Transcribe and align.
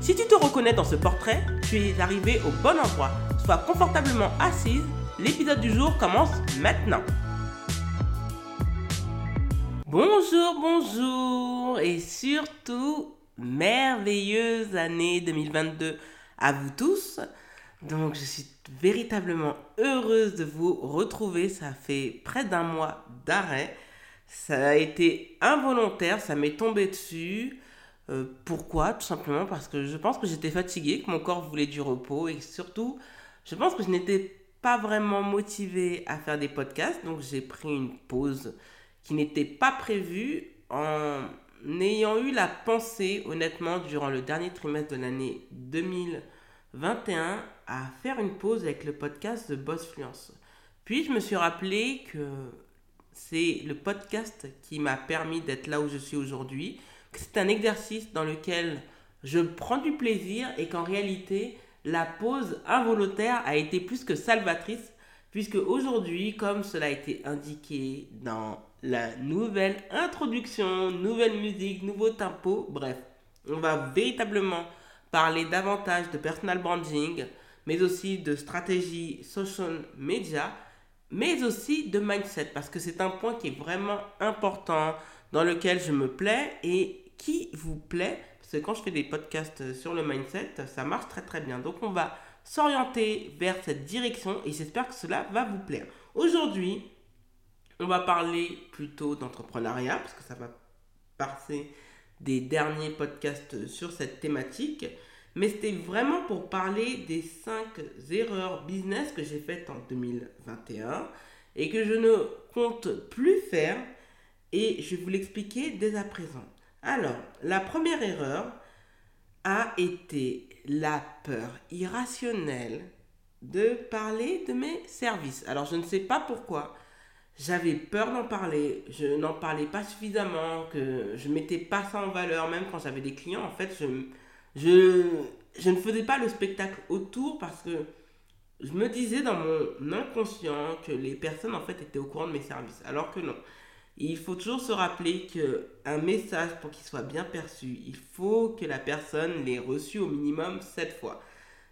Si 0.00 0.14
tu 0.14 0.26
te 0.26 0.34
reconnais 0.34 0.72
dans 0.72 0.84
ce 0.84 0.94
portrait, 0.94 1.44
tu 1.68 1.76
es 1.76 2.00
arrivé 2.00 2.40
au 2.46 2.50
bon 2.62 2.78
endroit. 2.78 3.10
Sois 3.44 3.58
confortablement 3.58 4.30
assise. 4.38 4.84
L'épisode 5.18 5.60
du 5.60 5.72
jour 5.72 5.96
commence 5.98 6.30
maintenant. 6.60 7.02
Bonjour, 9.86 10.60
bonjour 10.60 11.80
et 11.80 11.98
surtout 11.98 13.14
merveilleuse 13.38 14.76
année 14.76 15.20
2022 15.22 15.98
à 16.38 16.52
vous 16.52 16.70
tous. 16.76 17.18
Donc 17.82 18.14
je 18.14 18.24
suis 18.24 18.46
véritablement 18.80 19.56
heureuse 19.78 20.34
de 20.36 20.44
vous 20.44 20.74
retrouver. 20.74 21.48
Ça 21.48 21.72
fait 21.72 22.20
près 22.22 22.44
d'un 22.44 22.62
mois 22.62 23.04
d'arrêt. 23.24 23.76
Ça 24.26 24.68
a 24.68 24.74
été 24.74 25.38
involontaire, 25.40 26.20
ça 26.20 26.36
m'est 26.36 26.56
tombé 26.56 26.86
dessus. 26.86 27.60
Euh, 28.08 28.24
pourquoi? 28.44 28.94
Tout 28.94 29.06
simplement 29.06 29.46
parce 29.46 29.68
que 29.68 29.84
je 29.84 29.96
pense 29.96 30.18
que 30.18 30.26
j'étais 30.26 30.50
fatiguée, 30.50 31.02
que 31.02 31.10
mon 31.10 31.18
corps 31.18 31.48
voulait 31.48 31.66
du 31.66 31.80
repos 31.80 32.28
et 32.28 32.40
surtout, 32.40 32.98
je 33.44 33.54
pense 33.54 33.74
que 33.74 33.82
je 33.82 33.90
n'étais 33.90 34.36
pas 34.62 34.78
vraiment 34.78 35.22
motivée 35.22 36.04
à 36.06 36.18
faire 36.18 36.38
des 36.38 36.48
podcasts. 36.48 37.04
Donc 37.04 37.20
j'ai 37.20 37.40
pris 37.40 37.74
une 37.74 37.98
pause 37.98 38.54
qui 39.02 39.14
n'était 39.14 39.44
pas 39.44 39.72
prévue 39.72 40.48
en 40.70 41.20
ayant 41.80 42.18
eu 42.18 42.32
la 42.32 42.48
pensée, 42.48 43.22
honnêtement, 43.26 43.78
durant 43.78 44.08
le 44.08 44.22
dernier 44.22 44.50
trimestre 44.50 44.94
de 44.94 45.00
l'année 45.00 45.46
2021, 45.52 47.44
à 47.66 47.86
faire 48.02 48.20
une 48.20 48.36
pause 48.38 48.62
avec 48.62 48.84
le 48.84 48.92
podcast 48.92 49.50
de 49.50 49.56
Boss 49.56 49.86
Fluence. 49.86 50.32
Puis 50.84 51.04
je 51.04 51.10
me 51.10 51.20
suis 51.20 51.36
rappelé 51.36 52.04
que 52.12 52.26
c'est 53.12 53.62
le 53.66 53.74
podcast 53.74 54.46
qui 54.62 54.78
m'a 54.78 54.96
permis 54.96 55.40
d'être 55.40 55.66
là 55.66 55.80
où 55.80 55.88
je 55.88 55.98
suis 55.98 56.16
aujourd'hui, 56.16 56.80
c'est 57.18 57.38
un 57.38 57.48
exercice 57.48 58.12
dans 58.12 58.24
lequel 58.24 58.80
je 59.24 59.40
prends 59.40 59.78
du 59.78 59.92
plaisir 59.92 60.48
et 60.58 60.68
qu'en 60.68 60.84
réalité, 60.84 61.58
la 61.84 62.04
pause 62.04 62.60
involontaire 62.66 63.42
a 63.44 63.56
été 63.56 63.80
plus 63.80 64.04
que 64.04 64.14
salvatrice, 64.14 64.92
puisque 65.30 65.56
aujourd'hui, 65.56 66.36
comme 66.36 66.62
cela 66.62 66.86
a 66.86 66.90
été 66.90 67.22
indiqué 67.24 68.08
dans 68.12 68.62
la 68.82 69.16
nouvelle 69.16 69.76
introduction, 69.90 70.90
nouvelle 70.90 71.40
musique, 71.40 71.82
nouveau 71.82 72.10
tempo, 72.10 72.66
bref, 72.70 72.96
on 73.48 73.58
va 73.58 73.76
véritablement 73.94 74.64
parler 75.10 75.44
davantage 75.44 76.10
de 76.10 76.18
personal 76.18 76.58
branding, 76.58 77.24
mais 77.66 77.80
aussi 77.82 78.18
de 78.18 78.36
stratégie 78.36 79.22
social 79.22 79.84
media 79.96 80.52
mais 81.10 81.42
aussi 81.44 81.88
de 81.88 82.00
mindset, 82.00 82.46
parce 82.46 82.68
que 82.68 82.78
c'est 82.78 83.00
un 83.00 83.10
point 83.10 83.34
qui 83.34 83.48
est 83.48 83.58
vraiment 83.58 84.00
important, 84.20 84.94
dans 85.32 85.44
lequel 85.44 85.80
je 85.80 85.92
me 85.92 86.08
plais 86.08 86.52
et 86.62 87.04
qui 87.16 87.50
vous 87.52 87.76
plaît, 87.76 88.18
parce 88.38 88.52
que 88.52 88.56
quand 88.58 88.74
je 88.74 88.82
fais 88.82 88.90
des 88.90 89.04
podcasts 89.04 89.74
sur 89.74 89.94
le 89.94 90.06
mindset, 90.06 90.52
ça 90.66 90.84
marche 90.84 91.08
très 91.08 91.22
très 91.22 91.40
bien. 91.40 91.58
Donc 91.58 91.76
on 91.82 91.90
va 91.90 92.18
s'orienter 92.44 93.34
vers 93.38 93.56
cette 93.64 93.84
direction 93.84 94.40
et 94.44 94.52
j'espère 94.52 94.88
que 94.88 94.94
cela 94.94 95.26
va 95.32 95.44
vous 95.44 95.58
plaire. 95.58 95.86
Aujourd'hui, 96.14 96.82
on 97.80 97.86
va 97.86 98.00
parler 98.00 98.58
plutôt 98.72 99.16
d'entrepreneuriat, 99.16 99.98
parce 99.98 100.14
que 100.14 100.22
ça 100.22 100.34
va 100.34 100.50
passer 101.18 101.70
des 102.20 102.40
derniers 102.40 102.90
podcasts 102.90 103.66
sur 103.66 103.92
cette 103.92 104.20
thématique 104.20 104.86
mais 105.36 105.50
c'était 105.50 105.72
vraiment 105.72 106.22
pour 106.22 106.48
parler 106.48 107.04
des 107.06 107.20
5 107.20 107.52
erreurs 108.10 108.64
business 108.64 109.12
que 109.12 109.22
j'ai 109.22 109.38
faites 109.38 109.68
en 109.68 109.78
2021 109.90 111.08
et 111.54 111.68
que 111.68 111.84
je 111.84 111.92
ne 111.92 112.16
compte 112.54 112.88
plus 113.10 113.38
faire 113.42 113.76
et 114.52 114.82
je 114.82 114.96
vais 114.96 115.02
vous 115.02 115.10
l'expliquer 115.10 115.72
dès 115.72 115.94
à 115.94 116.04
présent. 116.04 116.44
Alors, 116.86 117.16
la 117.42 117.58
première 117.58 118.00
erreur 118.00 118.46
a 119.42 119.74
été 119.76 120.48
la 120.66 121.02
peur 121.24 121.58
irrationnelle 121.72 122.88
de 123.42 123.74
parler 123.90 124.44
de 124.46 124.52
mes 124.52 124.86
services. 124.86 125.44
Alors, 125.48 125.66
je 125.66 125.74
ne 125.74 125.82
sais 125.82 125.98
pas 125.98 126.20
pourquoi. 126.20 126.76
J'avais 127.36 127.74
peur 127.74 128.12
d'en 128.12 128.28
parler, 128.28 128.84
je 128.88 129.16
n'en 129.16 129.34
parlais 129.34 129.66
pas 129.66 129.82
suffisamment, 129.82 130.66
que 130.72 131.16
je 131.16 131.28
mettais 131.28 131.58
pas 131.58 131.82
ça 131.82 132.06
en 132.06 132.10
valeur, 132.10 132.48
même 132.48 132.66
quand 132.70 132.78
j'avais 132.78 133.00
des 133.00 133.14
clients. 133.16 133.42
En 133.42 133.50
fait, 133.50 133.76
je, 133.80 133.86
je, 134.54 135.02
je 135.58 135.70
ne 135.70 135.76
faisais 135.76 136.04
pas 136.04 136.18
le 136.18 136.28
spectacle 136.28 136.80
autour 136.88 137.38
parce 137.38 137.62
que 137.62 137.84
je 138.60 138.72
me 138.72 138.88
disais 138.88 139.22
dans 139.22 139.34
mon 139.34 139.92
inconscient 139.92 140.76
que 140.86 140.92
les 140.92 141.16
personnes 141.16 141.54
en 141.56 141.60
fait 141.60 141.82
étaient 141.82 141.98
au 141.98 142.06
courant 142.06 142.28
de 142.28 142.32
mes 142.32 142.42
services. 142.42 142.80
Alors 142.86 143.10
que 143.10 143.20
non. 143.20 143.34
Il 143.98 144.18
faut 144.18 144.34
toujours 144.34 144.60
se 144.60 144.72
rappeler 144.72 145.26
que 145.26 145.68
un 145.86 145.98
message 145.98 146.50
pour 146.60 146.70
qu'il 146.70 146.84
soit 146.84 147.02
bien 147.02 147.24
perçu, 147.24 147.78
il 147.86 147.96
faut 147.96 148.50
que 148.50 148.66
la 148.66 148.78
personne 148.78 149.44
l'ait 149.44 149.58
reçu 149.58 149.98
au 149.98 150.06
minimum 150.06 150.60
sept 150.60 150.92
fois. 150.92 151.22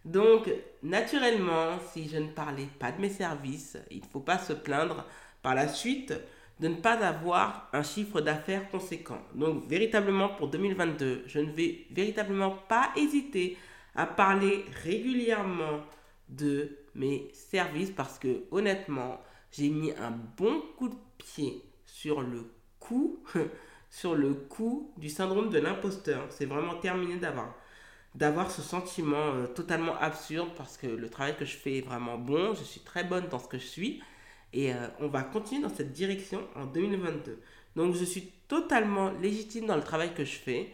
Donc, 0.06 0.50
naturellement, 0.82 1.78
si 1.92 2.08
je 2.08 2.16
ne 2.16 2.28
parlais 2.28 2.68
pas 2.78 2.92
de 2.92 3.00
mes 3.00 3.10
services, 3.10 3.76
il 3.90 4.00
ne 4.00 4.06
faut 4.06 4.20
pas 4.20 4.38
se 4.38 4.54
plaindre 4.54 5.04
par 5.42 5.54
la 5.54 5.68
suite 5.68 6.14
de 6.60 6.68
ne 6.68 6.76
pas 6.76 6.94
avoir 7.04 7.68
un 7.72 7.82
chiffre 7.82 8.20
d'affaires 8.20 8.70
conséquent. 8.70 9.20
Donc, 9.34 9.68
véritablement 9.68 10.30
pour 10.30 10.48
2022, 10.48 11.24
je 11.26 11.40
ne 11.40 11.50
vais 11.52 11.86
véritablement 11.90 12.52
pas 12.68 12.90
hésiter 12.96 13.58
à 13.94 14.06
parler 14.06 14.64
régulièrement 14.82 15.80
de 16.28 16.70
mes 16.94 17.28
services 17.32 17.90
parce 17.90 18.18
que 18.18 18.44
honnêtement, 18.50 19.20
j'ai 19.52 19.68
mis 19.68 19.92
un 19.92 20.12
bon 20.36 20.62
coup 20.78 20.88
de 20.88 20.96
pied 21.18 21.62
sur 21.86 22.22
le 22.22 22.50
coup, 22.80 23.22
sur 23.90 24.14
le 24.14 24.34
coup 24.34 24.92
du 24.96 25.08
syndrome 25.08 25.50
de 25.50 25.58
l'imposteur. 25.58 26.26
C'est 26.30 26.46
vraiment 26.46 26.76
terminé 26.76 27.16
d'avoir 27.16 27.54
d'avoir 28.14 28.50
ce 28.50 28.62
sentiment 28.62 29.34
euh, 29.34 29.46
totalement 29.46 29.96
absurde 29.96 30.50
parce 30.56 30.76
que 30.76 30.86
le 30.86 31.08
travail 31.10 31.36
que 31.36 31.44
je 31.44 31.56
fais 31.56 31.78
est 31.78 31.80
vraiment 31.80 32.16
bon, 32.16 32.54
je 32.54 32.62
suis 32.62 32.80
très 32.80 33.02
bonne 33.02 33.26
dans 33.28 33.40
ce 33.40 33.48
que 33.48 33.58
je 33.58 33.66
suis 33.66 34.02
et 34.52 34.72
euh, 34.72 34.86
on 35.00 35.08
va 35.08 35.22
continuer 35.22 35.62
dans 35.62 35.74
cette 35.74 35.92
direction 35.92 36.40
en 36.54 36.66
2022. 36.66 37.40
Donc 37.74 37.96
je 37.96 38.04
suis 38.04 38.30
totalement 38.46 39.10
légitime 39.20 39.66
dans 39.66 39.76
le 39.76 39.82
travail 39.82 40.14
que 40.14 40.24
je 40.24 40.36
fais. 40.36 40.72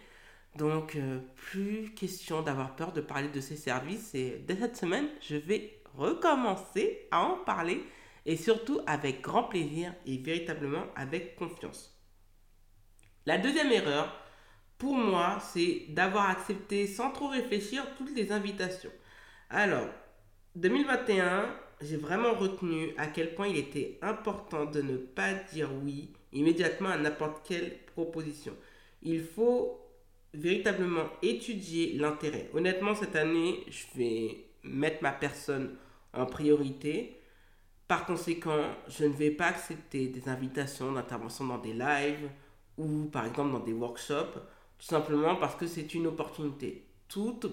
Donc 0.56 0.96
euh, 0.96 1.20
plus 1.34 1.94
question 1.94 2.42
d'avoir 2.42 2.76
peur 2.76 2.92
de 2.92 3.00
parler 3.00 3.28
de 3.28 3.40
ces 3.40 3.56
services 3.56 4.14
et 4.14 4.42
dès 4.46 4.56
cette 4.56 4.76
semaine, 4.76 5.06
je 5.22 5.36
vais 5.36 5.80
recommencer 5.96 7.06
à 7.10 7.22
en 7.22 7.36
parler 7.36 7.82
et 8.26 8.36
surtout 8.36 8.80
avec 8.86 9.22
grand 9.22 9.44
plaisir 9.44 9.94
et 10.06 10.18
véritablement 10.18 10.84
avec 10.96 11.36
confiance. 11.36 11.96
La 13.26 13.38
deuxième 13.38 13.72
erreur, 13.72 14.14
pour 14.78 14.94
moi, 14.94 15.38
c'est 15.52 15.86
d'avoir 15.90 16.30
accepté 16.30 16.86
sans 16.86 17.10
trop 17.10 17.28
réfléchir 17.28 17.84
toutes 17.98 18.16
les 18.16 18.32
invitations. 18.32 18.90
Alors, 19.50 19.88
2021, 20.56 21.54
j'ai 21.82 21.96
vraiment 21.96 22.34
retenu 22.34 22.94
à 22.96 23.06
quel 23.06 23.34
point 23.34 23.48
il 23.48 23.56
était 23.56 23.98
important 24.02 24.64
de 24.64 24.82
ne 24.82 24.96
pas 24.96 25.34
dire 25.52 25.70
oui 25.84 26.12
immédiatement 26.32 26.88
à 26.88 26.96
n'importe 26.96 27.46
quelle 27.46 27.78
proposition. 27.94 28.56
Il 29.02 29.22
faut 29.22 29.80
véritablement 30.34 31.08
étudier 31.22 31.94
l'intérêt. 31.94 32.50
Honnêtement, 32.54 32.94
cette 32.94 33.16
année, 33.16 33.64
je 33.68 33.98
vais 33.98 34.44
mettre 34.62 35.02
ma 35.02 35.12
personne 35.12 35.76
en 36.12 36.26
priorité. 36.26 37.19
Par 37.90 38.06
conséquent, 38.06 38.66
je 38.86 39.04
ne 39.04 39.12
vais 39.12 39.32
pas 39.32 39.46
accepter 39.46 40.06
des 40.06 40.28
invitations 40.28 40.92
d'intervention 40.92 41.44
dans 41.44 41.58
des 41.58 41.72
lives 41.72 42.30
ou 42.78 43.06
par 43.06 43.26
exemple 43.26 43.50
dans 43.50 43.58
des 43.58 43.72
workshops, 43.72 44.38
tout 44.78 44.86
simplement 44.86 45.34
parce 45.34 45.56
que 45.56 45.66
c'est 45.66 45.92
une 45.92 46.06
opportunité. 46.06 46.84
Toute 47.08 47.46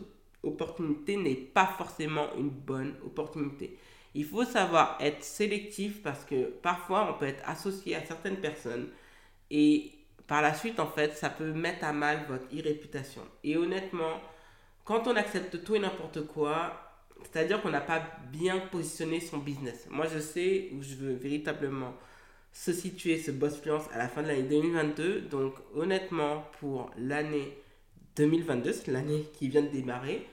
opportunité 0.44 1.18
n'est 1.18 1.34
pas 1.34 1.66
forcément 1.66 2.28
une 2.38 2.52
bonne 2.52 2.94
opportunité. 3.04 3.80
Il 4.14 4.26
faut 4.26 4.46
savoir 4.46 5.00
être 5.00 5.24
sélectif 5.24 6.04
parce 6.04 6.24
que 6.24 6.52
parfois 6.62 7.10
on 7.10 7.18
peut 7.18 7.26
être 7.26 7.42
associé 7.50 7.96
à 7.96 8.06
certaines 8.06 8.38
personnes 8.40 8.90
et 9.50 9.92
par 10.28 10.44
la 10.44 10.54
suite 10.54 10.80
en 10.80 10.86
fait 10.86 11.16
ça 11.16 11.32
peut 11.32 11.52
mettre 11.52 11.84
à 11.84 11.94
mal 11.94 12.28
votre 12.30 12.46
e-réputation. 12.56 13.24
Et 13.44 13.58
honnêtement, 13.58 14.22
quand 14.86 15.08
on 15.08 15.16
accepte 15.16 15.64
tout 15.64 15.74
et 15.74 15.80
n'importe 15.80 16.28
quoi, 16.28 16.87
c'est-à-dire 17.24 17.62
qu'on 17.62 17.70
n'a 17.70 17.82
pas 17.82 18.02
bien 18.32 18.60
positionné 18.60 19.20
son 19.20 19.38
business. 19.38 19.88
Moi 19.90 20.06
je 20.14 20.20
sais 20.20 20.70
où 20.74 20.82
je 20.82 20.96
veux 20.96 21.14
véritablement 21.14 21.94
se 22.52 22.74
situer 22.74 23.20
ce 23.20 23.32
boss 23.32 23.58
fluence 23.58 23.86
à 23.94 23.98
la 23.98 24.08
fin 24.08 24.24
de 24.24 24.28
l'année 24.28 24.44
2022. 24.44 25.22
Donc 25.22 25.54
honnêtement 25.76 26.46
pour 26.60 26.90
l'année 26.98 27.58
2022, 28.16 28.74
c'est 28.74 28.92
l'année 28.92 29.26
qui 29.34 29.48
vient 29.48 29.62
de 29.62 29.68
démarrer, 29.68 30.26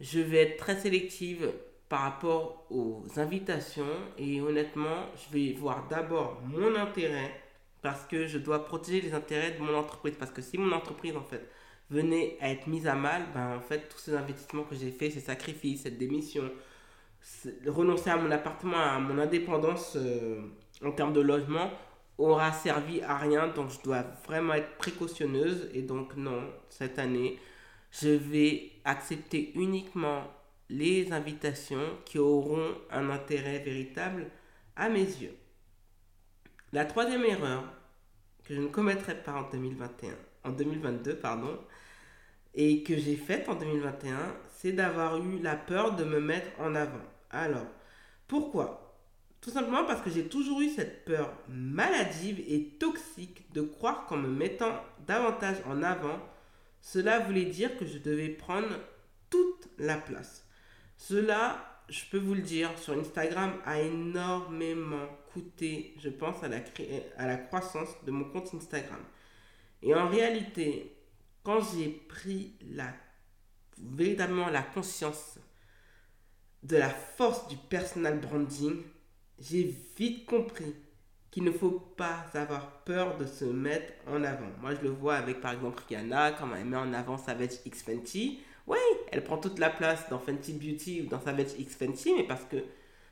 Je 0.00 0.20
vais 0.20 0.38
être 0.38 0.56
très 0.58 0.76
sélective 0.76 1.52
par 1.88 2.00
rapport 2.00 2.66
aux 2.70 3.04
invitations 3.16 3.96
et 4.18 4.40
honnêtement, 4.40 5.06
je 5.16 5.32
vais 5.32 5.52
voir 5.52 5.86
d'abord 5.88 6.42
mon 6.44 6.74
intérêt 6.74 7.32
parce 7.80 8.04
que 8.06 8.26
je 8.26 8.38
dois 8.38 8.64
protéger 8.64 9.00
les 9.00 9.14
intérêts 9.14 9.52
de 9.52 9.60
mon 9.62 9.74
entreprise. 9.74 10.16
Parce 10.18 10.32
que 10.32 10.42
si 10.42 10.58
mon 10.58 10.72
entreprise, 10.72 11.16
en 11.16 11.22
fait, 11.22 11.48
venait 11.90 12.36
à 12.40 12.50
être 12.50 12.66
mise 12.66 12.86
à 12.86 12.94
mal, 12.94 13.26
ben, 13.34 13.56
en 13.56 13.60
fait, 13.60 13.88
tous 13.88 13.98
ces 13.98 14.14
investissements 14.14 14.64
que 14.64 14.74
j'ai 14.74 14.90
faits, 14.90 15.12
ces 15.12 15.20
sacrifices, 15.20 15.82
cette 15.82 15.98
démission, 15.98 16.50
renoncer 17.66 18.10
à 18.10 18.16
mon 18.16 18.30
appartement, 18.30 18.76
à 18.76 18.98
mon 18.98 19.18
indépendance 19.18 19.96
euh, 19.96 20.40
en 20.84 20.92
termes 20.92 21.12
de 21.12 21.20
logement, 21.20 21.70
aura 22.18 22.52
servi 22.52 23.02
à 23.02 23.16
rien. 23.16 23.48
Donc, 23.48 23.70
je 23.70 23.82
dois 23.82 24.04
vraiment 24.26 24.54
être 24.54 24.76
précautionneuse. 24.78 25.70
Et 25.74 25.82
donc, 25.82 26.16
non, 26.16 26.42
cette 26.68 26.98
année, 26.98 27.38
je 27.90 28.08
vais 28.08 28.72
accepter 28.84 29.52
uniquement 29.54 30.24
les 30.68 31.12
invitations 31.12 31.98
qui 32.04 32.18
auront 32.18 32.74
un 32.90 33.10
intérêt 33.10 33.60
véritable 33.60 34.26
à 34.74 34.88
mes 34.88 35.04
yeux. 35.04 35.36
La 36.72 36.84
troisième 36.84 37.24
erreur 37.24 37.64
que 38.44 38.54
je 38.54 38.60
ne 38.60 38.66
commettrai 38.66 39.22
pas 39.22 39.32
en 39.32 39.48
2021, 39.50 40.10
en 40.46 40.50
2022, 40.50 41.16
pardon, 41.16 41.58
et 42.54 42.82
que 42.82 42.96
j'ai 42.96 43.16
faite 43.16 43.48
en 43.48 43.54
2021, 43.54 44.16
c'est 44.56 44.72
d'avoir 44.72 45.18
eu 45.18 45.38
la 45.40 45.56
peur 45.56 45.94
de 45.96 46.04
me 46.04 46.20
mettre 46.20 46.48
en 46.58 46.74
avant. 46.74 47.04
Alors, 47.30 47.66
pourquoi? 48.26 48.94
Tout 49.40 49.50
simplement 49.50 49.84
parce 49.84 50.00
que 50.00 50.10
j'ai 50.10 50.26
toujours 50.26 50.60
eu 50.60 50.70
cette 50.70 51.04
peur 51.04 51.32
maladive 51.48 52.40
et 52.48 52.64
toxique 52.80 53.52
de 53.52 53.60
croire 53.60 54.06
qu'en 54.06 54.16
me 54.16 54.28
mettant 54.28 54.82
davantage 55.06 55.58
en 55.66 55.82
avant, 55.82 56.18
cela 56.80 57.20
voulait 57.20 57.44
dire 57.44 57.76
que 57.76 57.86
je 57.86 57.98
devais 57.98 58.28
prendre 58.28 58.74
toute 59.30 59.68
la 59.78 59.96
place. 59.96 60.46
Cela, 60.96 61.80
je 61.88 62.04
peux 62.10 62.18
vous 62.18 62.34
le 62.34 62.40
dire, 62.40 62.70
sur 62.78 62.94
Instagram 62.98 63.52
a 63.64 63.80
énormément 63.80 65.06
coûté, 65.32 65.94
je 66.02 66.08
pense, 66.08 66.42
à 66.42 66.48
la, 66.48 66.58
à 67.18 67.26
la 67.26 67.36
croissance 67.36 67.88
de 68.04 68.10
mon 68.10 68.24
compte 68.24 68.54
Instagram. 68.54 69.00
Et 69.82 69.94
en 69.94 70.08
réalité, 70.08 70.96
quand 71.42 71.60
j'ai 71.60 71.88
pris 71.88 72.54
la, 72.74 72.92
véritablement 73.78 74.48
la 74.48 74.62
conscience 74.62 75.38
de 76.62 76.76
la 76.76 76.90
force 76.90 77.46
du 77.48 77.56
personal 77.56 78.18
branding, 78.20 78.82
j'ai 79.38 79.74
vite 79.96 80.26
compris 80.26 80.74
qu'il 81.30 81.44
ne 81.44 81.52
faut 81.52 81.78
pas 81.96 82.24
avoir 82.32 82.82
peur 82.84 83.18
de 83.18 83.26
se 83.26 83.44
mettre 83.44 83.92
en 84.08 84.24
avant. 84.24 84.48
Moi, 84.60 84.74
je 84.74 84.80
le 84.80 84.88
vois 84.88 85.16
avec, 85.16 85.40
par 85.40 85.52
exemple, 85.52 85.82
Rihanna, 85.88 86.32
quand 86.32 86.48
elle 86.54 86.64
met 86.64 86.76
en 86.76 86.92
avant 86.94 87.18
Savage 87.18 87.60
X 87.66 87.82
Fenty. 87.82 88.40
Oui, 88.66 88.78
elle 89.12 89.22
prend 89.22 89.36
toute 89.36 89.58
la 89.58 89.70
place 89.70 90.08
dans 90.08 90.18
Fenty 90.18 90.54
Beauty 90.54 91.02
ou 91.02 91.08
dans 91.08 91.20
Savage 91.20 91.52
X 91.58 91.76
Fenty, 91.76 92.14
mais 92.16 92.24
parce 92.24 92.44
que 92.46 92.56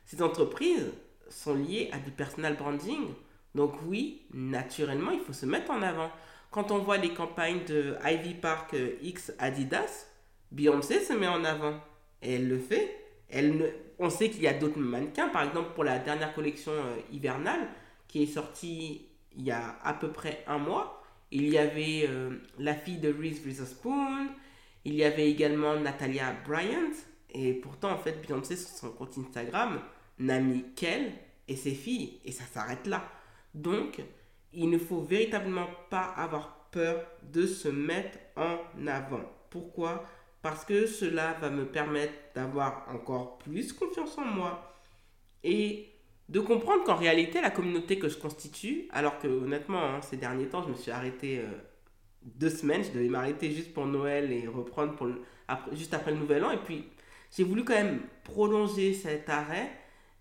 ces 0.05 0.21
entreprises 0.21 0.91
sont 1.29 1.53
liées 1.53 1.89
à 1.93 1.99
du 1.99 2.11
personal 2.11 2.57
branding. 2.57 3.07
Donc 3.55 3.73
oui, 3.87 4.21
naturellement, 4.33 5.11
il 5.11 5.21
faut 5.21 5.33
se 5.33 5.45
mettre 5.45 5.71
en 5.71 5.81
avant. 5.81 6.11
Quand 6.51 6.71
on 6.71 6.79
voit 6.79 6.97
les 6.97 7.13
campagnes 7.13 7.63
de 7.65 7.95
Ivy 8.05 8.35
Park 8.35 8.73
euh, 8.73 8.91
X 9.01 9.33
Adidas, 9.39 10.07
Beyoncé 10.51 10.99
se 10.99 11.13
met 11.13 11.27
en 11.27 11.43
avant. 11.43 11.79
Et 12.21 12.35
elle 12.35 12.47
le 12.47 12.59
fait. 12.59 12.95
Elle 13.29 13.73
On 13.97 14.09
sait 14.09 14.29
qu'il 14.29 14.43
y 14.43 14.47
a 14.47 14.53
d'autres 14.53 14.79
mannequins, 14.79 15.29
par 15.29 15.43
exemple 15.43 15.69
pour 15.73 15.85
la 15.85 15.99
dernière 15.99 16.33
collection 16.33 16.73
euh, 16.73 16.97
hivernale, 17.11 17.67
qui 18.07 18.23
est 18.23 18.27
sortie 18.27 19.07
il 19.37 19.43
y 19.43 19.51
a 19.51 19.79
à 19.83 19.93
peu 19.93 20.11
près 20.11 20.43
un 20.47 20.57
mois. 20.57 21.01
Il 21.31 21.49
y 21.49 21.57
avait 21.57 22.05
euh, 22.07 22.31
la 22.59 22.75
fille 22.75 22.97
de 22.97 23.11
Reese 23.11 23.43
Witherspoon, 23.45 24.27
il 24.83 24.95
y 24.95 25.03
avait 25.03 25.29
également 25.29 25.75
Natalia 25.79 26.33
Bryant, 26.45 26.91
et 27.33 27.53
pourtant 27.53 27.91
en 27.91 27.97
fait 27.97 28.21
Beyoncé 28.25 28.55
sur 28.55 28.69
son 28.69 28.89
compte 28.91 29.17
Instagram 29.17 29.81
n'a 30.19 30.39
mis 30.39 30.63
qu'elle 30.75 31.11
et 31.47 31.55
ses 31.55 31.73
filles, 31.73 32.19
et 32.23 32.31
ça 32.31 32.43
s'arrête 32.45 32.85
là. 32.87 33.03
Donc, 33.55 34.01
il 34.53 34.69
ne 34.69 34.77
faut 34.77 35.01
véritablement 35.01 35.67
pas 35.89 36.13
avoir 36.17 36.67
peur 36.71 37.05
de 37.23 37.47
se 37.47 37.69
mettre 37.69 38.19
en 38.35 38.57
avant. 38.85 39.23
Pourquoi? 39.49 40.05
Parce 40.41 40.65
que 40.65 40.85
cela 40.85 41.33
va 41.41 41.49
me 41.49 41.65
permettre 41.65 42.13
d'avoir 42.35 42.85
encore 42.93 43.37
plus 43.39 43.73
confiance 43.73 44.17
en 44.17 44.25
moi 44.25 44.75
et 45.43 45.89
de 46.27 46.39
comprendre 46.39 46.83
qu'en 46.83 46.95
réalité, 46.95 47.39
la 47.41 47.49
communauté 47.49 47.97
que 47.97 48.09
je 48.09 48.17
constitue, 48.17 48.87
alors 48.91 49.19
que 49.19 49.27
honnêtement, 49.27 49.83
hein, 49.83 50.01
ces 50.01 50.17
derniers 50.17 50.47
temps, 50.47 50.63
je 50.63 50.69
me 50.69 50.75
suis 50.75 50.91
arrêté 50.91 51.39
euh, 51.39 51.47
deux 52.23 52.49
semaines, 52.49 52.83
je 52.83 52.91
devais 52.91 53.07
m'arrêter 53.07 53.51
juste 53.51 53.73
pour 53.73 53.85
Noël 53.85 54.31
et 54.31 54.47
reprendre 54.47 54.95
juste 55.71 55.93
après 55.93 56.11
le 56.11 56.17
Nouvel 56.17 56.43
An, 56.43 56.51
et 56.51 56.57
puis 56.57 56.89
j'ai 57.31 57.43
voulu 57.43 57.63
quand 57.63 57.75
même 57.75 58.01
prolonger 58.23 58.93
cet 58.93 59.29
arrêt, 59.29 59.71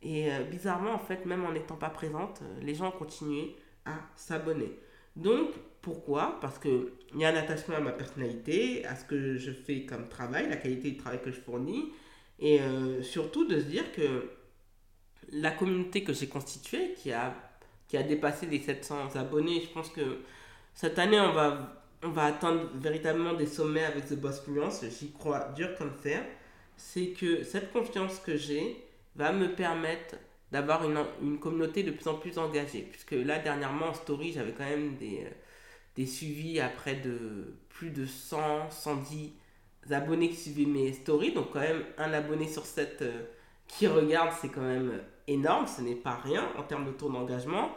et 0.05 0.31
euh, 0.31 0.43
bizarrement, 0.45 0.93
en 0.93 0.99
fait, 0.99 1.25
même 1.27 1.45
en 1.45 1.53
n'étant 1.53 1.77
pas 1.77 1.91
présente, 1.91 2.43
euh, 2.43 2.61
les 2.63 2.75
gens 2.75 2.89
ont 2.89 2.99
continué 2.99 3.57
à 3.85 3.95
s'abonner. 4.15 4.79
Donc, 5.17 5.51
pourquoi? 5.81 6.39
Parce 6.41 6.59
qu'il 6.59 6.89
y 7.17 7.25
a 7.25 7.29
un 7.29 7.37
attachement 7.37 7.77
à 7.77 7.81
ma 7.81 7.93
personnalité, 7.93 8.85
à 8.85 8.97
ce 8.97 9.05
que 9.05 9.37
je 9.37 9.51
fais 9.51 9.85
comme 9.85 10.09
travail, 10.09 10.49
la 10.49 10.57
qualité 10.57 10.91
du 10.91 10.97
travail 10.97 11.21
que 11.23 11.31
je 11.31 11.41
fournis, 11.41 11.93
et 12.41 12.59
surtout 13.03 13.47
de 13.47 13.61
se 13.61 13.65
dire 13.67 13.93
que 13.93 14.29
la 15.31 15.53
communauté 15.53 16.03
que 16.03 16.13
j'ai 16.13 16.27
constituée, 16.27 16.95
qui 16.95 17.13
a, 17.13 17.35
qui 17.87 17.97
a 17.97 18.03
dépassé 18.03 18.47
les 18.47 18.59
700 18.59 19.15
abonnés, 19.15 19.61
je 19.61 19.69
pense 19.69 19.89
que 19.91 20.19
cette 20.75 20.99
année, 20.99 21.21
on 21.21 21.33
va, 21.33 21.85
on 22.03 22.09
va 22.09 22.25
atteindre 22.25 22.69
véritablement 22.75 23.35
des 23.35 23.47
sommets 23.47 23.85
avec 23.85 24.07
The 24.07 24.15
Boss 24.15 24.41
Fluence. 24.41 24.85
J'y 24.99 25.13
crois 25.13 25.53
dur 25.55 25.75
comme 25.79 25.93
fer. 25.93 26.25
C'est 26.77 27.09
que 27.09 27.45
cette 27.45 27.73
confiance 27.73 28.19
que 28.19 28.37
j'ai 28.37 28.84
va 29.17 29.33
me 29.33 29.55
permettre 29.55 30.17
d'avoir 30.51 30.89
une, 30.89 30.99
une, 31.23 31.39
communauté 31.39 31.83
de 31.83 31.91
plus 31.91 32.07
en 32.09 32.15
plus 32.15 32.39
engagée. 32.39 32.89
Puisque 32.91 33.13
là, 33.13 33.39
dernièrement, 33.39 33.87
en 33.87 33.95
story, 33.95 34.33
j'avais 34.33 34.53
quand 34.53 34.65
même 34.65 34.97
des, 34.97 35.25
euh, 35.25 35.31
des 35.97 36.07
suivis 36.07 36.61
après 36.61 36.97
de 36.97 37.55
plus 37.69 37.91
de 37.91 38.07
100, 38.07 38.71
110 38.71 39.33
abonnés 39.91 40.29
qui 40.31 40.37
suivaient 40.37 40.71
mes 40.71 40.93
stories. 40.93 41.33
Donc, 41.33 41.53
quand 41.53 41.61
même, 41.61 41.85
un 41.99 42.13
abonné 42.13 42.49
sur 42.49 42.67
7 42.67 43.03
euh, 43.03 43.25
qui 43.67 43.87
regarde, 43.87 44.33
c'est 44.41 44.51
quand 44.51 44.63
même 44.63 45.01
énorme, 45.27 45.67
ce 45.67 45.81
n'est 45.81 45.95
pas 45.95 46.17
rien 46.17 46.49
en 46.57 46.63
termes 46.63 46.87
de 46.87 46.93
taux 46.93 47.11
d'engagement. 47.11 47.73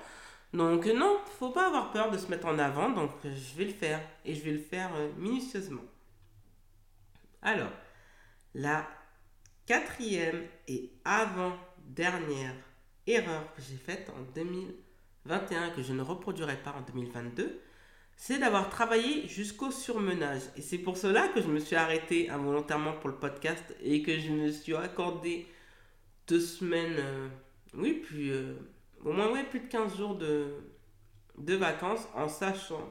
Donc 0.54 0.86
non, 0.86 1.20
faut 1.40 1.50
pas 1.50 1.68
avoir 1.68 1.92
peur 1.92 2.10
de 2.10 2.18
se 2.18 2.28
mettre 2.28 2.48
en 2.48 2.58
avant, 2.58 2.90
donc 2.90 3.12
je 3.24 3.58
vais 3.58 3.66
le 3.66 3.74
faire 3.74 4.02
et 4.26 4.34
je 4.34 4.44
vais 4.44 4.52
le 4.52 4.60
faire 4.60 4.90
euh, 4.96 5.10
minutieusement. 5.18 5.82
Alors, 7.42 7.72
la 8.56 8.88
quatrième 9.68 10.44
et 10.68 10.90
avant-dernière 11.06 12.56
erreur 13.06 13.54
que 13.54 13.62
j'ai 13.62 13.76
faite 13.76 14.10
en 14.18 14.24
2021 14.34 15.70
que 15.72 15.84
je 15.84 15.94
ne 15.94 16.02
reproduirai 16.02 16.56
pas 16.58 16.72
en 16.72 16.82
2022, 16.82 17.62
c'est 18.16 18.40
d'avoir 18.40 18.70
travaillé 18.70 19.28
jusqu'au 19.28 19.70
surmenage. 19.70 20.42
Et 20.56 20.62
c'est 20.62 20.80
pour 20.80 20.98
cela 20.98 21.28
que 21.28 21.42
je 21.42 21.48
me 21.48 21.60
suis 21.60 21.76
arrêté 21.76 22.30
involontairement 22.30 22.94
pour 22.94 23.10
le 23.10 23.18
podcast 23.18 23.76
et 23.84 24.02
que 24.02 24.18
je 24.18 24.32
me 24.32 24.50
suis 24.50 24.76
accordé 24.76 25.46
deux 26.28 26.40
semaines, 26.40 26.96
euh, 26.98 27.28
oui, 27.74 28.02
puis 28.04 28.32
euh, 28.32 28.56
au 29.04 29.12
moins 29.12 29.32
ouais, 29.32 29.44
plus 29.44 29.60
de 29.60 29.68
15 29.68 29.98
jours 29.98 30.16
de, 30.16 30.56
de 31.38 31.56
vacances 31.56 32.08
en 32.16 32.28
sachant, 32.28 32.90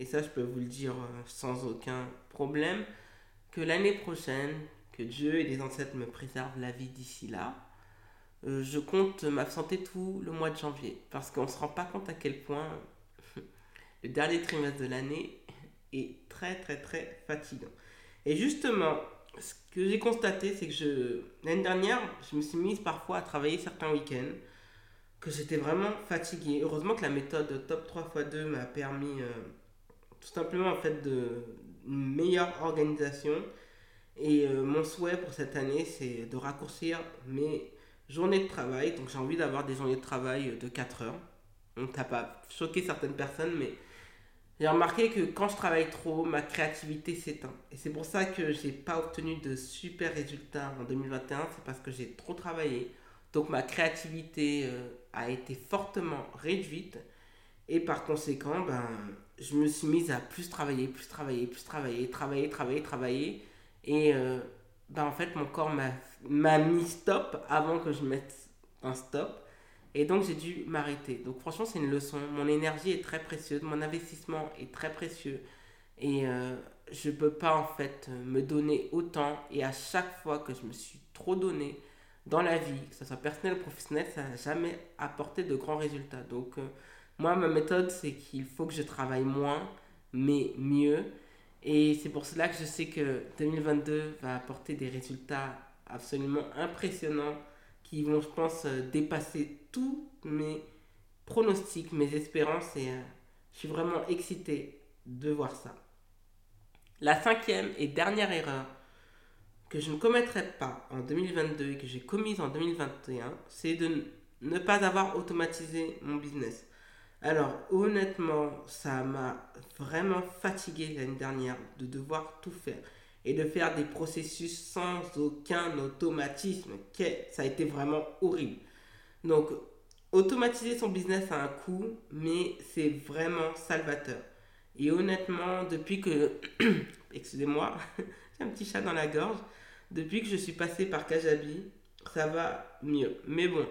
et 0.00 0.04
ça 0.04 0.22
je 0.22 0.28
peux 0.28 0.42
vous 0.42 0.60
le 0.60 0.66
dire 0.66 0.92
euh, 0.92 1.22
sans 1.26 1.64
aucun 1.66 2.08
problème, 2.30 2.84
que 3.52 3.60
l'année 3.60 3.98
prochaine, 3.98 4.54
que 4.96 5.02
Dieu 5.02 5.40
et 5.40 5.44
les 5.44 5.60
ancêtres 5.60 5.96
me 5.96 6.06
préservent 6.06 6.58
la 6.58 6.70
vie 6.70 6.88
d'ici 6.88 7.26
là, 7.28 7.54
je 8.44 8.78
compte 8.78 9.24
m'absenter 9.24 9.82
tout 9.82 10.22
le 10.24 10.30
mois 10.30 10.50
de 10.50 10.56
janvier 10.56 11.02
parce 11.10 11.30
qu'on 11.30 11.42
ne 11.42 11.48
se 11.48 11.58
rend 11.58 11.68
pas 11.68 11.84
compte 11.84 12.08
à 12.08 12.14
quel 12.14 12.42
point 12.44 12.68
le 14.02 14.08
dernier 14.08 14.40
trimestre 14.40 14.78
de 14.78 14.86
l'année 14.86 15.40
est 15.92 16.28
très 16.28 16.60
très 16.60 16.80
très 16.80 17.22
fatigant. 17.26 17.70
Et 18.24 18.36
justement, 18.36 18.98
ce 19.38 19.54
que 19.72 19.88
j'ai 19.88 19.98
constaté, 19.98 20.54
c'est 20.54 20.68
que 20.68 21.22
l'année 21.44 21.62
dernière, 21.62 22.00
je 22.30 22.36
me 22.36 22.42
suis 22.42 22.58
mise 22.58 22.80
parfois 22.80 23.18
à 23.18 23.22
travailler 23.22 23.58
certains 23.58 23.92
week-ends, 23.92 24.34
que 25.20 25.30
j'étais 25.30 25.56
vraiment 25.56 25.90
fatiguée. 26.08 26.60
Heureusement 26.62 26.94
que 26.94 27.02
la 27.02 27.10
méthode 27.10 27.66
Top 27.66 27.86
3 27.86 28.12
x 28.16 28.30
2 28.30 28.46
m'a 28.46 28.64
permis 28.64 29.20
euh, 29.20 29.30
tout 30.20 30.28
simplement 30.28 30.70
en 30.70 30.76
fait 30.76 31.02
de 31.02 31.44
une 31.86 32.14
meilleure 32.14 32.52
organisation. 32.62 33.34
Et 34.18 34.46
euh, 34.46 34.62
mon 34.62 34.84
souhait 34.84 35.16
pour 35.16 35.32
cette 35.32 35.56
année, 35.56 35.84
c'est 35.84 36.26
de 36.26 36.36
raccourcir 36.36 37.00
mes 37.26 37.70
journées 38.08 38.40
de 38.44 38.48
travail. 38.48 38.94
Donc 38.94 39.08
j'ai 39.10 39.18
envie 39.18 39.36
d'avoir 39.36 39.64
des 39.64 39.74
journées 39.74 39.96
de 39.96 40.00
travail 40.00 40.56
de 40.58 40.68
4 40.68 41.02
heures. 41.02 41.18
Donc 41.76 41.90
ça 41.94 42.04
pas 42.04 42.42
choqué 42.48 42.82
certaines 42.82 43.14
personnes, 43.14 43.54
mais 43.58 43.74
j'ai 44.58 44.68
remarqué 44.68 45.10
que 45.10 45.20
quand 45.20 45.48
je 45.48 45.56
travaille 45.56 45.90
trop, 45.90 46.24
ma 46.24 46.40
créativité 46.40 47.14
s'éteint. 47.14 47.52
Et 47.70 47.76
c'est 47.76 47.90
pour 47.90 48.06
ça 48.06 48.24
que 48.24 48.52
j'ai 48.52 48.72
pas 48.72 48.98
obtenu 48.98 49.36
de 49.36 49.54
super 49.54 50.14
résultats 50.14 50.74
en 50.80 50.84
2021, 50.84 51.48
c'est 51.54 51.64
parce 51.64 51.80
que 51.80 51.90
j'ai 51.90 52.12
trop 52.12 52.32
travaillé. 52.32 52.90
Donc 53.34 53.50
ma 53.50 53.62
créativité 53.62 54.62
euh, 54.64 54.88
a 55.12 55.28
été 55.28 55.54
fortement 55.54 56.26
réduite. 56.34 56.98
Et 57.68 57.80
par 57.80 58.04
conséquent, 58.04 58.60
ben, 58.60 58.82
je 59.38 59.56
me 59.56 59.66
suis 59.66 59.88
mise 59.88 60.10
à 60.10 60.20
plus 60.20 60.48
travailler, 60.48 60.88
plus 60.88 61.08
travailler, 61.08 61.46
plus 61.46 61.64
travailler, 61.64 62.08
travailler, 62.08 62.48
travailler, 62.48 62.82
travailler. 62.82 63.44
Et 63.86 64.14
euh, 64.14 64.40
bah 64.88 65.04
en 65.04 65.12
fait, 65.12 65.34
mon 65.36 65.46
corps 65.46 65.70
m'a 66.28 66.58
mis 66.58 66.86
stop 66.86 67.44
avant 67.48 67.78
que 67.78 67.92
je 67.92 68.02
mette 68.02 68.34
un 68.82 68.94
stop. 68.94 69.42
Et 69.94 70.04
donc, 70.04 70.24
j'ai 70.24 70.34
dû 70.34 70.64
m'arrêter. 70.66 71.14
Donc, 71.24 71.40
franchement, 71.40 71.64
c'est 71.64 71.78
une 71.78 71.90
leçon. 71.90 72.18
Mon 72.32 72.46
énergie 72.48 72.90
est 72.92 73.02
très 73.02 73.22
précieuse. 73.22 73.62
Mon 73.62 73.80
investissement 73.80 74.50
est 74.58 74.70
très 74.70 74.92
précieux. 74.92 75.42
Et 75.98 76.28
euh, 76.28 76.54
je 76.92 77.08
ne 77.10 77.16
peux 77.16 77.30
pas, 77.32 77.56
en 77.56 77.64
fait, 77.64 78.08
me 78.26 78.42
donner 78.42 78.88
autant. 78.92 79.38
Et 79.50 79.64
à 79.64 79.72
chaque 79.72 80.18
fois 80.22 80.38
que 80.40 80.52
je 80.52 80.62
me 80.66 80.72
suis 80.72 81.00
trop 81.14 81.34
donné 81.34 81.80
dans 82.26 82.42
la 82.42 82.58
vie, 82.58 82.80
que 82.90 82.94
ce 82.94 83.06
soit 83.06 83.16
personnel 83.16 83.56
ou 83.58 83.62
professionnel, 83.62 84.06
ça 84.14 84.22
n'a 84.22 84.36
jamais 84.36 84.78
apporté 84.98 85.44
de 85.44 85.56
grands 85.56 85.78
résultats. 85.78 86.22
Donc, 86.28 86.58
euh, 86.58 86.66
moi, 87.18 87.34
ma 87.34 87.48
méthode, 87.48 87.90
c'est 87.90 88.12
qu'il 88.12 88.44
faut 88.44 88.66
que 88.66 88.74
je 88.74 88.82
travaille 88.82 89.24
moins, 89.24 89.66
mais 90.12 90.52
mieux. 90.58 91.04
Et 91.62 91.94
c'est 91.94 92.10
pour 92.10 92.26
cela 92.26 92.48
que 92.48 92.56
je 92.56 92.64
sais 92.64 92.86
que 92.86 93.22
2022 93.38 94.18
va 94.22 94.36
apporter 94.36 94.74
des 94.74 94.88
résultats 94.88 95.58
absolument 95.86 96.44
impressionnants 96.54 97.36
qui 97.82 98.02
vont, 98.02 98.20
je 98.20 98.28
pense, 98.28 98.64
euh, 98.64 98.88
dépasser 98.90 99.60
tous 99.72 100.08
mes 100.24 100.62
pronostics, 101.24 101.92
mes 101.92 102.14
espérances. 102.14 102.76
Et 102.76 102.88
euh, 102.88 103.00
je 103.52 103.58
suis 103.60 103.68
vraiment 103.68 104.06
excité 104.08 104.80
de 105.06 105.30
voir 105.30 105.54
ça. 105.54 105.74
La 107.00 107.20
cinquième 107.20 107.72
et 107.78 107.88
dernière 107.88 108.32
erreur 108.32 108.66
que 109.68 109.80
je 109.80 109.90
ne 109.90 109.96
commettrai 109.96 110.52
pas 110.58 110.88
en 110.90 111.00
2022 111.00 111.72
et 111.72 111.78
que 111.78 111.86
j'ai 111.86 112.00
commise 112.00 112.40
en 112.40 112.48
2021, 112.48 113.32
c'est 113.48 113.74
de 113.74 114.04
ne 114.42 114.58
pas 114.58 114.84
avoir 114.84 115.16
automatisé 115.16 115.98
mon 116.02 116.16
business. 116.16 116.66
Alors 117.22 117.58
honnêtement, 117.70 118.50
ça 118.66 119.02
m'a 119.02 119.50
vraiment 119.78 120.22
fatigué 120.22 120.94
l'année 120.96 121.16
dernière 121.16 121.56
de 121.78 121.86
devoir 121.86 122.40
tout 122.42 122.50
faire 122.50 122.78
et 123.24 123.34
de 123.34 123.44
faire 123.44 123.74
des 123.74 123.84
processus 123.84 124.56
sans 124.56 125.00
aucun 125.16 125.76
automatisme. 125.78 126.72
Ça 127.32 127.42
a 127.42 127.44
été 127.44 127.64
vraiment 127.64 128.04
horrible. 128.20 128.60
Donc 129.24 129.48
automatiser 130.12 130.78
son 130.78 130.88
business 130.88 131.32
a 131.32 131.42
un 131.42 131.48
coût, 131.48 131.98
mais 132.12 132.56
c'est 132.72 132.88
vraiment 132.88 133.54
salvateur. 133.54 134.22
Et 134.78 134.90
honnêtement, 134.90 135.64
depuis 135.64 136.00
que... 136.00 136.32
Excusez-moi, 137.12 137.76
j'ai 138.38 138.44
un 138.44 138.48
petit 138.48 138.66
chat 138.66 138.82
dans 138.82 138.92
la 138.92 139.06
gorge. 139.06 139.38
Depuis 139.90 140.20
que 140.20 140.26
je 140.26 140.36
suis 140.36 140.52
passé 140.52 140.86
par 140.86 141.06
Kajabi, 141.06 141.64
ça 142.14 142.26
va 142.26 142.78
mieux. 142.82 143.16
Mais 143.26 143.48
bon, 143.48 143.66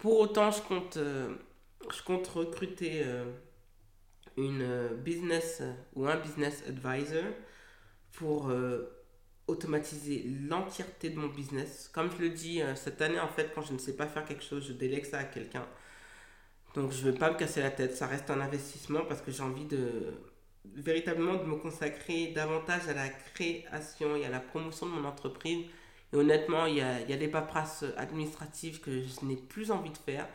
pour 0.00 0.18
autant, 0.18 0.50
je 0.50 0.60
compte... 0.62 0.96
Euh, 0.96 1.34
je 1.88 2.02
compte 2.02 2.26
recruter 2.28 3.02
euh, 3.04 3.24
une 4.36 4.62
euh, 4.62 4.94
business 4.94 5.58
euh, 5.60 5.72
ou 5.94 6.06
un 6.06 6.16
business 6.16 6.62
advisor 6.68 7.24
pour 8.12 8.52
automatiser 9.46 10.24
l'entièreté 10.48 11.10
de 11.10 11.16
mon 11.16 11.28
business. 11.28 11.88
Comme 11.94 12.10
je 12.10 12.20
le 12.20 12.30
dis, 12.30 12.60
cette 12.74 13.00
année, 13.00 13.20
en 13.20 13.28
fait, 13.28 13.52
quand 13.54 13.62
je 13.62 13.72
ne 13.72 13.78
sais 13.78 13.94
pas 13.94 14.08
faire 14.08 14.24
quelque 14.24 14.42
chose, 14.42 14.66
je 14.66 14.72
délègue 14.72 15.04
ça 15.04 15.18
à 15.18 15.24
quelqu'un. 15.24 15.64
Donc, 16.74 16.90
je 16.90 17.06
ne 17.06 17.12
veux 17.12 17.16
pas 17.16 17.30
me 17.30 17.38
casser 17.38 17.62
la 17.62 17.70
tête. 17.70 17.96
Ça 17.96 18.08
reste 18.08 18.28
un 18.30 18.40
investissement 18.40 19.04
parce 19.04 19.22
que 19.22 19.30
j'ai 19.30 19.44
envie 19.44 19.64
de 19.64 20.12
véritablement 20.64 21.36
de 21.36 21.44
me 21.44 21.54
consacrer 21.54 22.32
davantage 22.34 22.88
à 22.88 22.94
la 22.94 23.08
création 23.08 24.16
et 24.16 24.26
à 24.26 24.28
la 24.28 24.40
promotion 24.40 24.86
de 24.86 24.90
mon 24.90 25.04
entreprise. 25.04 25.64
Et 26.12 26.16
honnêtement, 26.16 26.66
il 26.66 26.78
y 26.78 26.80
a, 26.80 27.00
il 27.00 27.08
y 27.08 27.12
a 27.12 27.16
des 27.16 27.28
paperasses 27.28 27.84
administratives 27.96 28.80
que 28.80 28.90
je 29.00 29.24
n'ai 29.24 29.36
plus 29.36 29.70
envie 29.70 29.90
de 29.90 29.98
faire. 29.98 30.28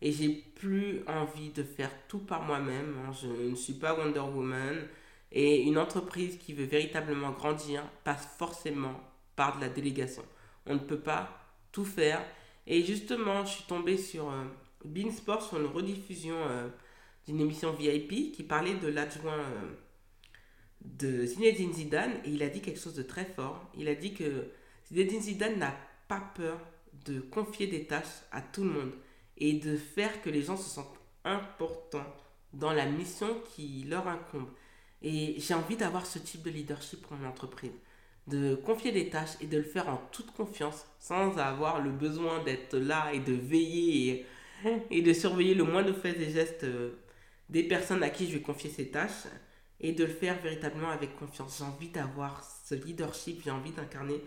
Et 0.00 0.12
j'ai 0.12 0.28
plus 0.28 1.02
envie 1.06 1.50
de 1.50 1.62
faire 1.62 1.90
tout 2.06 2.20
par 2.20 2.42
moi-même. 2.42 2.96
Hein. 2.98 3.12
Je 3.12 3.50
ne 3.50 3.54
suis 3.56 3.74
pas 3.74 3.94
Wonder 3.94 4.20
Woman. 4.20 4.86
Et 5.32 5.62
une 5.62 5.78
entreprise 5.78 6.38
qui 6.38 6.52
veut 6.52 6.64
véritablement 6.64 7.32
grandir 7.32 7.82
passe 8.04 8.28
forcément 8.38 9.00
par 9.36 9.56
de 9.56 9.62
la 9.62 9.68
délégation. 9.68 10.24
On 10.66 10.74
ne 10.74 10.80
peut 10.80 11.00
pas 11.00 11.28
tout 11.72 11.84
faire. 11.84 12.24
Et 12.66 12.82
justement, 12.82 13.44
je 13.44 13.54
suis 13.54 13.64
tombée 13.64 13.98
sur 13.98 14.30
euh, 14.30 14.44
Beansport 14.84 15.42
sur 15.42 15.58
une 15.58 15.66
rediffusion 15.66 16.36
euh, 16.36 16.68
d'une 17.26 17.40
émission 17.40 17.72
VIP 17.72 18.32
qui 18.32 18.42
parlait 18.42 18.74
de 18.74 18.88
l'adjoint 18.88 19.38
euh, 19.38 19.74
de 20.82 21.26
Zinedine 21.26 21.72
Zidane. 21.72 22.14
Et 22.24 22.30
il 22.30 22.42
a 22.42 22.48
dit 22.48 22.60
quelque 22.60 22.80
chose 22.80 22.94
de 22.94 23.02
très 23.02 23.24
fort. 23.24 23.70
Il 23.76 23.88
a 23.88 23.94
dit 23.94 24.14
que 24.14 24.48
Zinedine 24.86 25.20
Zidane 25.20 25.58
n'a 25.58 25.76
pas 26.06 26.22
peur 26.34 26.58
de 27.04 27.20
confier 27.20 27.66
des 27.66 27.84
tâches 27.84 28.22
à 28.32 28.40
tout 28.40 28.64
le 28.64 28.70
monde 28.70 28.92
et 29.38 29.54
de 29.54 29.76
faire 29.76 30.20
que 30.22 30.30
les 30.30 30.42
gens 30.42 30.56
se 30.56 30.68
sentent 30.68 30.98
importants 31.24 32.14
dans 32.52 32.72
la 32.72 32.86
mission 32.86 33.40
qui 33.54 33.84
leur 33.88 34.06
incombe. 34.08 34.48
Et 35.02 35.36
j'ai 35.38 35.54
envie 35.54 35.76
d'avoir 35.76 36.06
ce 36.06 36.18
type 36.18 36.42
de 36.42 36.50
leadership 36.50 37.02
pour 37.02 37.16
mon 37.16 37.28
entreprise, 37.28 37.72
de 38.26 38.56
confier 38.56 38.92
des 38.92 39.10
tâches 39.10 39.36
et 39.40 39.46
de 39.46 39.58
le 39.58 39.62
faire 39.62 39.88
en 39.88 39.98
toute 40.10 40.32
confiance, 40.32 40.86
sans 40.98 41.38
avoir 41.38 41.80
le 41.80 41.90
besoin 41.90 42.42
d'être 42.42 42.76
là 42.76 43.12
et 43.12 43.20
de 43.20 43.32
veiller 43.32 44.26
et, 44.90 45.02
de 45.02 45.12
surveiller 45.12 45.54
le 45.54 45.64
moindre 45.64 45.92
fait 45.92 46.20
et 46.20 46.30
gestes 46.30 46.64
euh, 46.64 46.98
des 47.48 47.62
personnes 47.62 48.02
à 48.02 48.10
qui 48.10 48.26
je 48.26 48.34
vais 48.34 48.42
confier 48.42 48.70
ces 48.70 48.88
tâches 48.88 49.28
et 49.80 49.92
de 49.92 50.04
le 50.04 50.10
faire 50.10 50.40
véritablement 50.40 50.90
avec 50.90 51.16
confiance. 51.16 51.58
J'ai 51.58 51.64
envie 51.64 51.88
d'avoir 51.88 52.44
ce 52.64 52.74
leadership, 52.74 53.42
j'ai 53.44 53.52
envie 53.52 53.70
d'incarner 53.70 54.20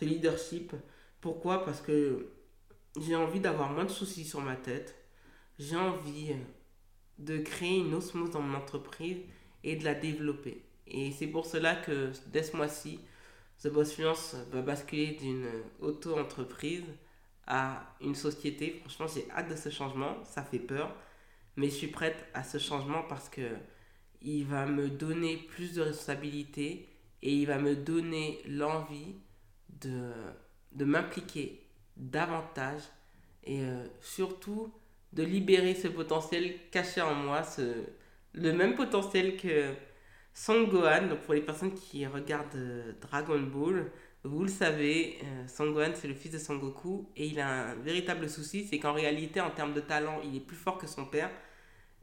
ce 0.00 0.06
leadership. 0.06 0.72
Pourquoi? 1.20 1.64
Parce 1.64 1.82
que 1.82 2.30
j'ai 3.00 3.16
envie 3.16 3.40
d'avoir 3.40 3.70
moins 3.70 3.84
de 3.84 3.90
soucis 3.90 4.24
sur 4.24 4.40
ma 4.40 4.56
tête. 4.56 4.94
J'ai 5.58 5.76
envie 5.76 6.34
de 7.18 7.38
créer 7.38 7.78
une 7.78 7.94
osmose 7.94 8.30
dans 8.30 8.40
mon 8.40 8.56
entreprise 8.56 9.18
et 9.62 9.76
de 9.76 9.84
la 9.84 9.94
développer. 9.94 10.62
Et 10.86 11.12
c'est 11.12 11.26
pour 11.26 11.46
cela 11.46 11.74
que 11.76 12.12
dès 12.26 12.42
ce 12.42 12.56
mois-ci, 12.56 13.00
The 13.62 13.68
Boss 13.68 13.92
Finance 13.92 14.36
va 14.50 14.62
basculer 14.62 15.12
d'une 15.12 15.48
auto-entreprise 15.80 16.84
à 17.46 17.94
une 18.00 18.14
société. 18.14 18.80
Franchement, 18.80 19.06
j'ai 19.06 19.30
hâte 19.30 19.48
de 19.48 19.56
ce 19.56 19.70
changement. 19.70 20.22
Ça 20.24 20.42
fait 20.42 20.58
peur. 20.58 20.94
Mais 21.56 21.66
je 21.68 21.74
suis 21.74 21.88
prête 21.88 22.26
à 22.34 22.42
ce 22.42 22.58
changement 22.58 23.02
parce 23.08 23.28
que 23.28 23.48
il 24.22 24.44
va 24.44 24.66
me 24.66 24.88
donner 24.88 25.36
plus 25.36 25.74
de 25.74 25.82
responsabilités 25.82 26.88
et 27.22 27.32
il 27.32 27.46
va 27.46 27.58
me 27.58 27.76
donner 27.76 28.40
l'envie 28.46 29.14
de, 29.80 30.10
de 30.72 30.84
m'impliquer 30.84 31.63
davantage 31.96 32.82
et 33.44 33.60
euh, 33.60 33.86
surtout 34.00 34.72
de 35.12 35.22
libérer 35.22 35.74
ce 35.74 35.88
potentiel 35.88 36.54
caché 36.70 37.00
en 37.00 37.14
moi, 37.14 37.42
ce, 37.42 37.84
le 38.32 38.52
même 38.52 38.74
potentiel 38.74 39.36
que 39.36 39.72
Son 40.32 40.64
Gohan. 40.64 41.06
Donc 41.08 41.20
pour 41.20 41.34
les 41.34 41.40
personnes 41.42 41.74
qui 41.74 42.06
regardent 42.06 42.56
euh, 42.56 42.92
Dragon 43.00 43.40
Ball, 43.40 43.90
vous 44.24 44.42
le 44.42 44.48
savez, 44.48 45.18
euh, 45.22 45.46
Son 45.46 45.70
Gohan 45.70 45.92
c'est 45.94 46.08
le 46.08 46.14
fils 46.14 46.32
de 46.32 46.38
Son 46.38 46.56
Goku 46.56 47.10
et 47.16 47.26
il 47.26 47.38
a 47.38 47.70
un 47.70 47.74
véritable 47.76 48.28
souci, 48.28 48.64
c'est 48.64 48.78
qu'en 48.78 48.94
réalité 48.94 49.40
en 49.40 49.50
termes 49.50 49.74
de 49.74 49.80
talent, 49.80 50.20
il 50.24 50.36
est 50.36 50.40
plus 50.40 50.56
fort 50.56 50.78
que 50.78 50.86
son 50.86 51.04
père 51.04 51.30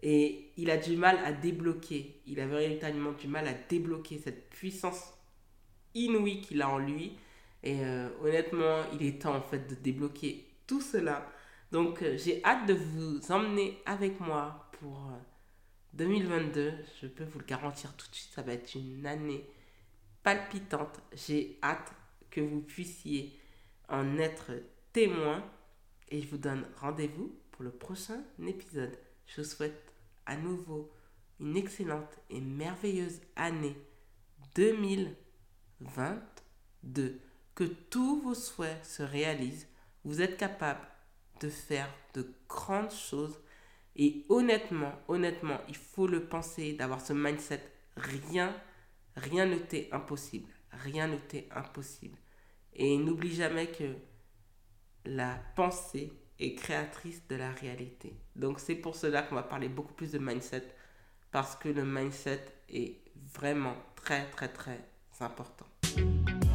et 0.03 0.51
il 0.57 0.69
a 0.69 0.77
du 0.77 0.95
mal 0.95 1.19
à 1.25 1.31
débloquer. 1.31 2.21
Il 2.25 2.39
a 2.39 2.47
véritablement 2.47 3.11
du 3.13 3.27
mal 3.27 3.47
à 3.47 3.53
débloquer 3.53 4.19
cette 4.23 4.49
puissance 4.49 5.13
inouïe 5.93 6.41
qu'il 6.41 6.61
a 6.61 6.69
en 6.69 6.79
lui 6.79 7.13
et 7.63 7.83
euh, 7.83 8.09
honnêtement, 8.21 8.83
il 8.93 9.05
est 9.05 9.21
temps 9.21 9.35
en 9.35 9.41
fait 9.41 9.67
de 9.67 9.75
débloquer 9.75 10.47
tout 10.65 10.81
cela. 10.81 11.31
Donc 11.71 12.01
euh, 12.01 12.17
j'ai 12.17 12.43
hâte 12.43 12.65
de 12.67 12.73
vous 12.73 13.31
emmener 13.31 13.77
avec 13.85 14.19
moi 14.19 14.71
pour 14.79 15.11
2022. 15.93 16.59
Euh, 16.59 16.71
Je 17.01 17.07
peux 17.07 17.23
vous 17.23 17.39
le 17.39 17.45
garantir 17.45 17.95
tout 17.95 18.09
de 18.09 18.15
suite, 18.15 18.33
ça 18.33 18.41
va 18.41 18.53
être 18.53 18.73
une 18.75 19.05
année 19.05 19.47
palpitante. 20.23 20.99
J'ai 21.13 21.59
hâte 21.61 21.93
que 22.31 22.41
vous 22.41 22.61
puissiez 22.61 23.39
en 23.89 24.17
être 24.17 24.51
témoin. 24.91 25.43
Et 26.09 26.21
je 26.21 26.27
vous 26.27 26.37
donne 26.37 26.65
rendez-vous 26.77 27.33
pour 27.51 27.63
le 27.63 27.71
prochain 27.71 28.21
épisode. 28.45 28.97
Je 29.27 29.41
vous 29.41 29.47
souhaite 29.47 29.93
à 30.25 30.35
nouveau 30.35 30.91
une 31.39 31.55
excellente 31.55 32.19
et 32.29 32.41
merveilleuse 32.41 33.21
année 33.35 33.77
2022 34.55 37.21
que 37.55 37.63
tous 37.63 38.21
vos 38.21 38.33
souhaits 38.33 38.83
se 38.85 39.03
réalisent, 39.03 39.67
vous 40.03 40.21
êtes 40.21 40.37
capable 40.37 40.87
de 41.41 41.49
faire 41.49 41.89
de 42.13 42.33
grandes 42.47 42.91
choses. 42.91 43.39
Et 43.95 44.25
honnêtement, 44.29 44.93
honnêtement, 45.07 45.59
il 45.67 45.75
faut 45.75 46.07
le 46.07 46.25
penser, 46.25 46.73
d'avoir 46.73 47.01
ce 47.01 47.13
mindset. 47.13 47.61
Rien, 47.97 48.55
rien 49.15 49.45
ne 49.45 49.57
t'est 49.57 49.89
impossible. 49.91 50.49
Rien 50.71 51.07
ne 51.07 51.17
t'est 51.17 51.49
impossible. 51.53 52.17
Et 52.73 52.97
n'oublie 52.97 53.35
jamais 53.35 53.67
que 53.67 53.95
la 55.05 55.37
pensée 55.55 56.13
est 56.39 56.55
créatrice 56.55 57.27
de 57.27 57.35
la 57.35 57.51
réalité. 57.51 58.15
Donc 58.35 58.59
c'est 58.59 58.75
pour 58.75 58.95
cela 58.95 59.23
qu'on 59.23 59.35
va 59.35 59.43
parler 59.43 59.67
beaucoup 59.67 59.93
plus 59.93 60.11
de 60.11 60.19
mindset. 60.19 60.67
Parce 61.31 61.55
que 61.55 61.69
le 61.69 61.85
mindset 61.85 62.43
est 62.69 63.01
vraiment 63.15 63.75
très, 63.95 64.29
très, 64.31 64.49
très 64.49 64.79
important. 65.19 65.65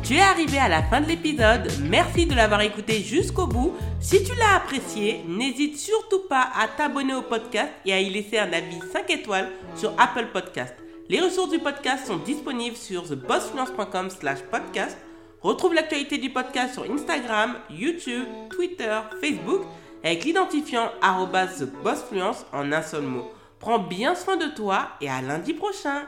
Tu 0.06 0.14
es 0.14 0.20
arrivé 0.20 0.56
à 0.58 0.68
la 0.68 0.84
fin 0.84 1.00
de 1.00 1.08
l'épisode, 1.08 1.68
merci 1.82 2.26
de 2.26 2.34
l'avoir 2.36 2.60
écouté 2.60 3.00
jusqu'au 3.00 3.48
bout. 3.48 3.75
Si 3.98 4.22
tu 4.22 4.36
l'as 4.36 4.54
apprécié, 4.54 5.25
n'hésite 5.26 5.76
surtout 5.76 6.20
pas 6.28 6.48
à 6.54 6.68
t'abonner 6.68 7.12
au 7.12 7.22
podcast 7.22 7.72
et 7.84 7.92
à 7.92 8.00
y 8.00 8.08
laisser 8.08 8.38
un 8.38 8.52
avis 8.52 8.78
5 8.92 9.10
étoiles 9.10 9.50
sur 9.75 9.92
Apple 9.98 10.28
Podcast. 10.32 10.75
Les 11.08 11.20
ressources 11.20 11.50
du 11.50 11.58
podcast 11.58 12.06
sont 12.06 12.18
disponibles 12.18 12.76
sur 12.76 13.02
thebossfinance.com 13.02 14.10
slash 14.10 14.42
podcast. 14.48 14.96
Retrouve 15.40 15.75
l'actualité 15.75 16.18
du 16.18 16.30
podcast 16.30 16.75
sur 16.75 16.88
Instagram, 16.88 17.56
YouTube, 17.68 18.26
Twitter, 18.50 19.00
Facebook 19.20 19.62
avec 20.04 20.25
l'identifiant 20.25 20.88
TheBossFluence 21.02 22.46
en 22.52 22.70
un 22.70 22.82
seul 22.82 23.02
mot. 23.02 23.32
Prends 23.58 23.80
bien 23.80 24.14
soin 24.14 24.36
de 24.36 24.54
toi 24.54 24.90
et 25.00 25.10
à 25.10 25.20
lundi 25.20 25.52
prochain 25.52 26.06